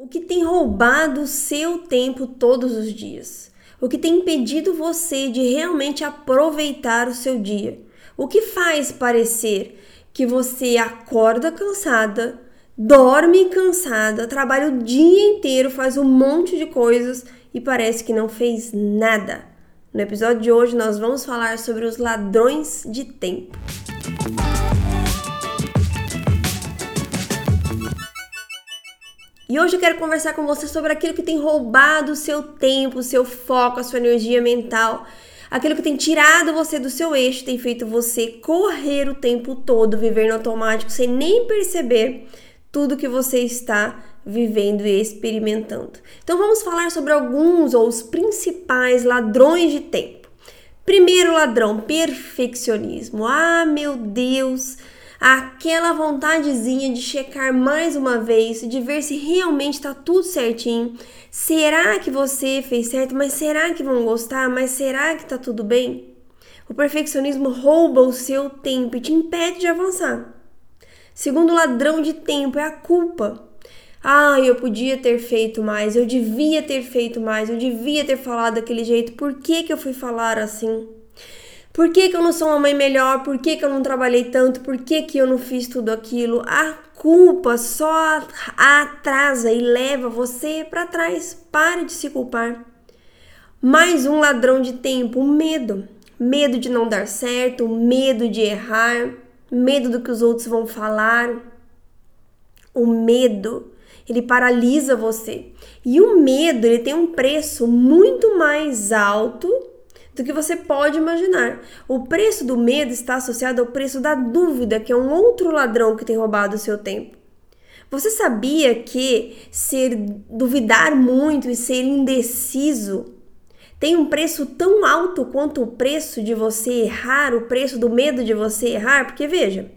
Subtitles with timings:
[0.00, 3.50] O que tem roubado o seu tempo todos os dias?
[3.80, 7.80] O que tem impedido você de realmente aproveitar o seu dia?
[8.16, 9.76] O que faz parecer
[10.12, 12.40] que você acorda cansada,
[12.76, 18.28] dorme cansada, trabalha o dia inteiro, faz um monte de coisas e parece que não
[18.28, 19.46] fez nada?
[19.92, 23.58] No episódio de hoje nós vamos falar sobre os ladrões de tempo.
[29.50, 32.98] E hoje eu quero conversar com você sobre aquilo que tem roubado o seu tempo,
[32.98, 35.06] o seu foco, a sua energia mental,
[35.50, 39.96] aquilo que tem tirado você do seu eixo, tem feito você correr o tempo todo,
[39.96, 42.28] viver no automático sem nem perceber
[42.70, 45.92] tudo que você está vivendo e experimentando.
[46.22, 50.28] Então vamos falar sobre alguns ou os principais ladrões de tempo.
[50.84, 53.26] Primeiro ladrão, perfeccionismo.
[53.26, 54.76] Ah, meu Deus!
[55.20, 60.96] Aquela vontadezinha de checar mais uma vez, de ver se realmente está tudo certinho.
[61.30, 63.14] Será que você fez certo?
[63.14, 64.48] Mas será que vão gostar?
[64.48, 66.14] Mas será que está tudo bem?
[66.68, 70.34] O perfeccionismo rouba o seu tempo e te impede de avançar.
[71.14, 73.44] Segundo ladrão de tempo é a culpa.
[74.02, 78.54] Ah, eu podia ter feito mais, eu devia ter feito mais, eu devia ter falado
[78.54, 79.12] daquele jeito.
[79.14, 80.88] Por que, que eu fui falar assim?
[81.78, 83.22] Por que, que eu não sou uma mãe melhor?
[83.22, 84.62] Por que, que eu não trabalhei tanto?
[84.62, 86.42] Por que, que eu não fiz tudo aquilo?
[86.44, 88.20] A culpa só
[88.56, 91.40] atrasa e leva você para trás.
[91.52, 92.64] Pare de se culpar.
[93.62, 95.86] Mais um ladrão de tempo, medo.
[96.18, 99.14] Medo de não dar certo, medo de errar,
[99.48, 101.30] medo do que os outros vão falar.
[102.74, 103.70] O medo,
[104.08, 105.52] ele paralisa você.
[105.84, 109.67] E o medo, ele tem um preço muito mais alto
[110.18, 111.60] do que você pode imaginar.
[111.86, 115.96] O preço do medo está associado ao preço da dúvida, que é um outro ladrão
[115.96, 117.16] que tem roubado o seu tempo.
[117.90, 119.96] Você sabia que ser
[120.28, 123.14] duvidar muito e ser indeciso
[123.80, 128.24] tem um preço tão alto quanto o preço de você errar, o preço do medo
[128.24, 129.06] de você errar?
[129.06, 129.70] Porque veja,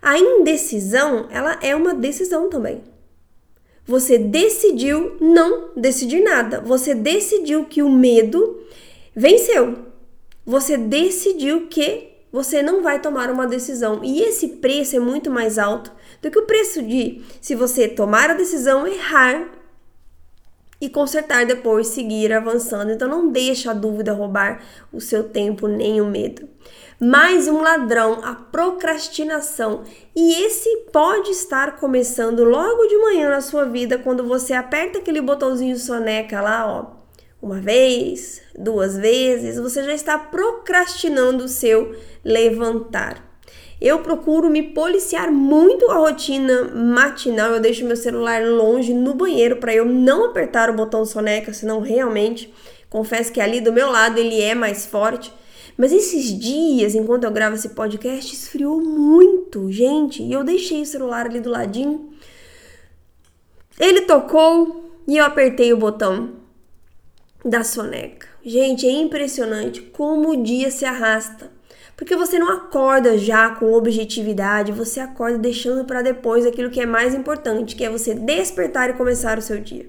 [0.00, 2.82] a indecisão, ela é uma decisão também.
[3.84, 6.60] Você decidiu não decidir nada.
[6.60, 8.58] Você decidiu que o medo
[9.16, 9.86] venceu.
[10.44, 15.58] Você decidiu que você não vai tomar uma decisão e esse preço é muito mais
[15.58, 15.90] alto
[16.20, 19.48] do que o preço de se você tomar a decisão, errar
[20.78, 22.92] e consertar depois, seguir avançando.
[22.92, 24.62] Então não deixa a dúvida roubar
[24.92, 26.46] o seu tempo nem o medo.
[27.00, 29.82] Mais um ladrão, a procrastinação.
[30.14, 35.20] E esse pode estar começando logo de manhã na sua vida quando você aperta aquele
[35.20, 36.95] botãozinho soneca lá, ó
[37.40, 43.24] uma vez, duas vezes, você já está procrastinando o seu levantar.
[43.80, 47.52] Eu procuro me policiar muito a rotina matinal.
[47.52, 51.80] Eu deixo meu celular longe no banheiro para eu não apertar o botão soneca, senão
[51.80, 52.52] realmente
[52.88, 55.30] confesso que ali do meu lado ele é mais forte.
[55.76, 60.86] Mas esses dias, enquanto eu gravo esse podcast, esfriou muito, gente, e eu deixei o
[60.86, 62.10] celular ali do ladinho.
[63.78, 66.45] Ele tocou e eu apertei o botão
[67.46, 68.26] da soneca.
[68.44, 71.50] Gente, é impressionante como o dia se arrasta.
[71.96, 76.86] Porque você não acorda já com objetividade, você acorda deixando para depois aquilo que é
[76.86, 79.88] mais importante, que é você despertar e começar o seu dia.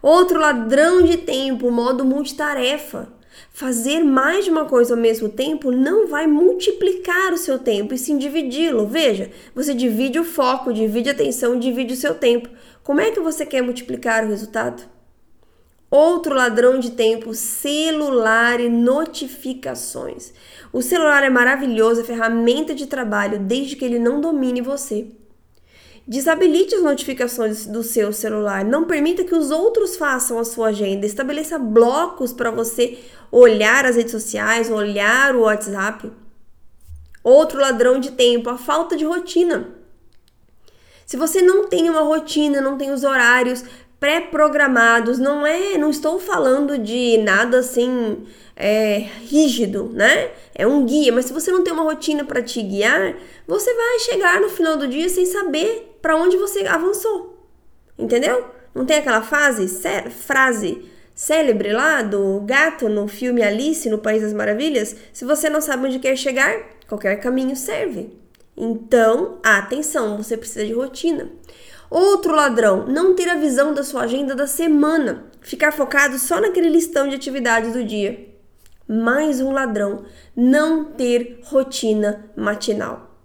[0.00, 3.08] Outro ladrão de tempo, modo multitarefa.
[3.52, 7.98] Fazer mais de uma coisa ao mesmo tempo não vai multiplicar o seu tempo e
[7.98, 8.86] sim dividi-lo.
[8.86, 12.48] Veja, você divide o foco, divide a atenção, divide o seu tempo.
[12.84, 14.99] Como é que você quer multiplicar o resultado?
[15.90, 20.32] Outro ladrão de tempo, celular e notificações.
[20.72, 25.08] O celular é maravilhoso, é ferramenta de trabalho, desde que ele não domine você.
[26.06, 28.64] Desabilite as notificações do seu celular.
[28.64, 31.06] Não permita que os outros façam a sua agenda.
[31.06, 32.98] Estabeleça blocos para você
[33.30, 36.10] olhar as redes sociais, olhar o WhatsApp.
[37.22, 39.68] Outro ladrão de tempo, a falta de rotina.
[41.04, 43.64] Se você não tem uma rotina, não tem os horários,
[44.00, 48.26] pré-programados, não é, não estou falando de nada assim
[48.56, 50.30] é, rígido, né?
[50.54, 53.14] É um guia, mas se você não tem uma rotina para te guiar,
[53.46, 57.46] você vai chegar no final do dia sem saber para onde você avançou.
[57.98, 58.46] Entendeu?
[58.74, 59.68] Não tem aquela fase,
[60.10, 60.82] frase
[61.14, 64.96] célebre lá do gato no filme Alice no País das Maravilhas?
[65.12, 66.54] Se você não sabe onde quer chegar,
[66.88, 68.18] qualquer caminho serve.
[68.56, 71.30] Então, atenção, você precisa de rotina.
[71.90, 76.68] Outro ladrão, não ter a visão da sua agenda da semana, ficar focado só naquele
[76.68, 78.28] listão de atividades do dia.
[78.88, 80.04] Mais um ladrão,
[80.36, 83.16] não ter rotina matinal.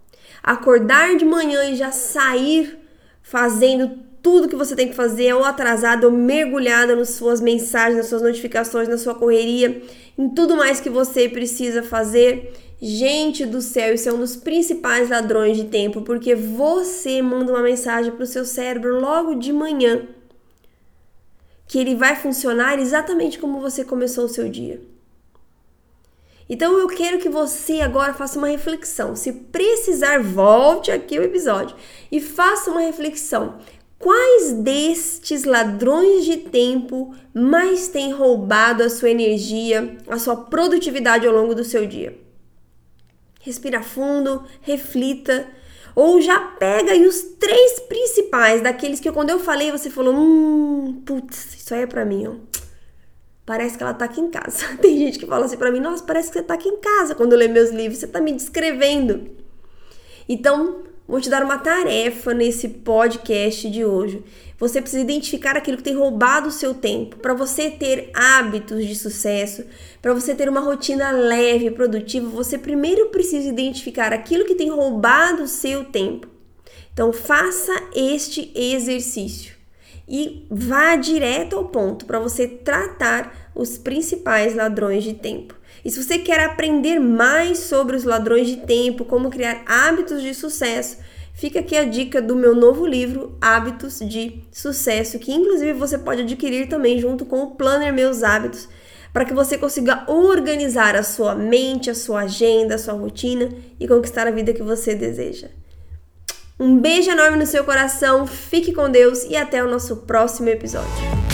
[0.42, 2.80] Acordar de manhã e já sair
[3.22, 8.08] fazendo tudo que você tem que fazer, ou atrasada, ou mergulhada nas suas mensagens, nas
[8.08, 9.84] suas notificações, na sua correria,
[10.18, 12.52] em tudo mais que você precisa fazer.
[12.88, 17.64] Gente do céu, isso é um dos principais ladrões de tempo, porque você manda uma
[17.64, 20.08] mensagem para o seu cérebro logo de manhã
[21.68, 24.80] que ele vai funcionar exatamente como você começou o seu dia.
[26.48, 29.16] Então eu quero que você agora faça uma reflexão.
[29.16, 31.76] Se precisar, volte aqui o episódio
[32.12, 33.58] e faça uma reflexão.
[33.98, 41.34] Quais destes ladrões de tempo mais têm roubado a sua energia, a sua produtividade ao
[41.34, 42.25] longo do seu dia?
[43.46, 45.48] Respira fundo, reflita,
[45.94, 51.04] ou já pega aí os três principais, daqueles que quando eu falei você falou: hum,
[51.06, 52.34] putz, isso aí é pra mim, ó.
[53.46, 54.76] Parece que ela tá aqui em casa.
[54.82, 57.14] Tem gente que fala assim pra mim: nossa, parece que você tá aqui em casa
[57.14, 59.30] quando eu leio meus livros, você tá me descrevendo.
[60.28, 64.24] Então, Vou te dar uma tarefa nesse podcast de hoje.
[64.58, 67.18] Você precisa identificar aquilo que tem roubado o seu tempo.
[67.18, 69.64] Para você ter hábitos de sucesso,
[70.02, 74.72] para você ter uma rotina leve e produtiva, você primeiro precisa identificar aquilo que tem
[74.72, 76.28] roubado o seu tempo.
[76.92, 79.54] Então, faça este exercício
[80.08, 85.56] e vá direto ao ponto para você tratar os principais ladrões de tempo.
[85.84, 90.34] E se você quer aprender mais sobre os ladrões de tempo, como criar hábitos de
[90.34, 90.98] sucesso,
[91.34, 96.22] fica aqui a dica do meu novo livro, Hábitos de Sucesso, que inclusive você pode
[96.22, 98.68] adquirir também junto com o Planner Meus Hábitos,
[99.14, 103.50] para que você consiga organizar a sua mente, a sua agenda, a sua rotina
[103.80, 105.48] e conquistar a vida que você deseja.
[106.60, 111.25] Um beijo enorme no seu coração, fique com Deus e até o nosso próximo episódio.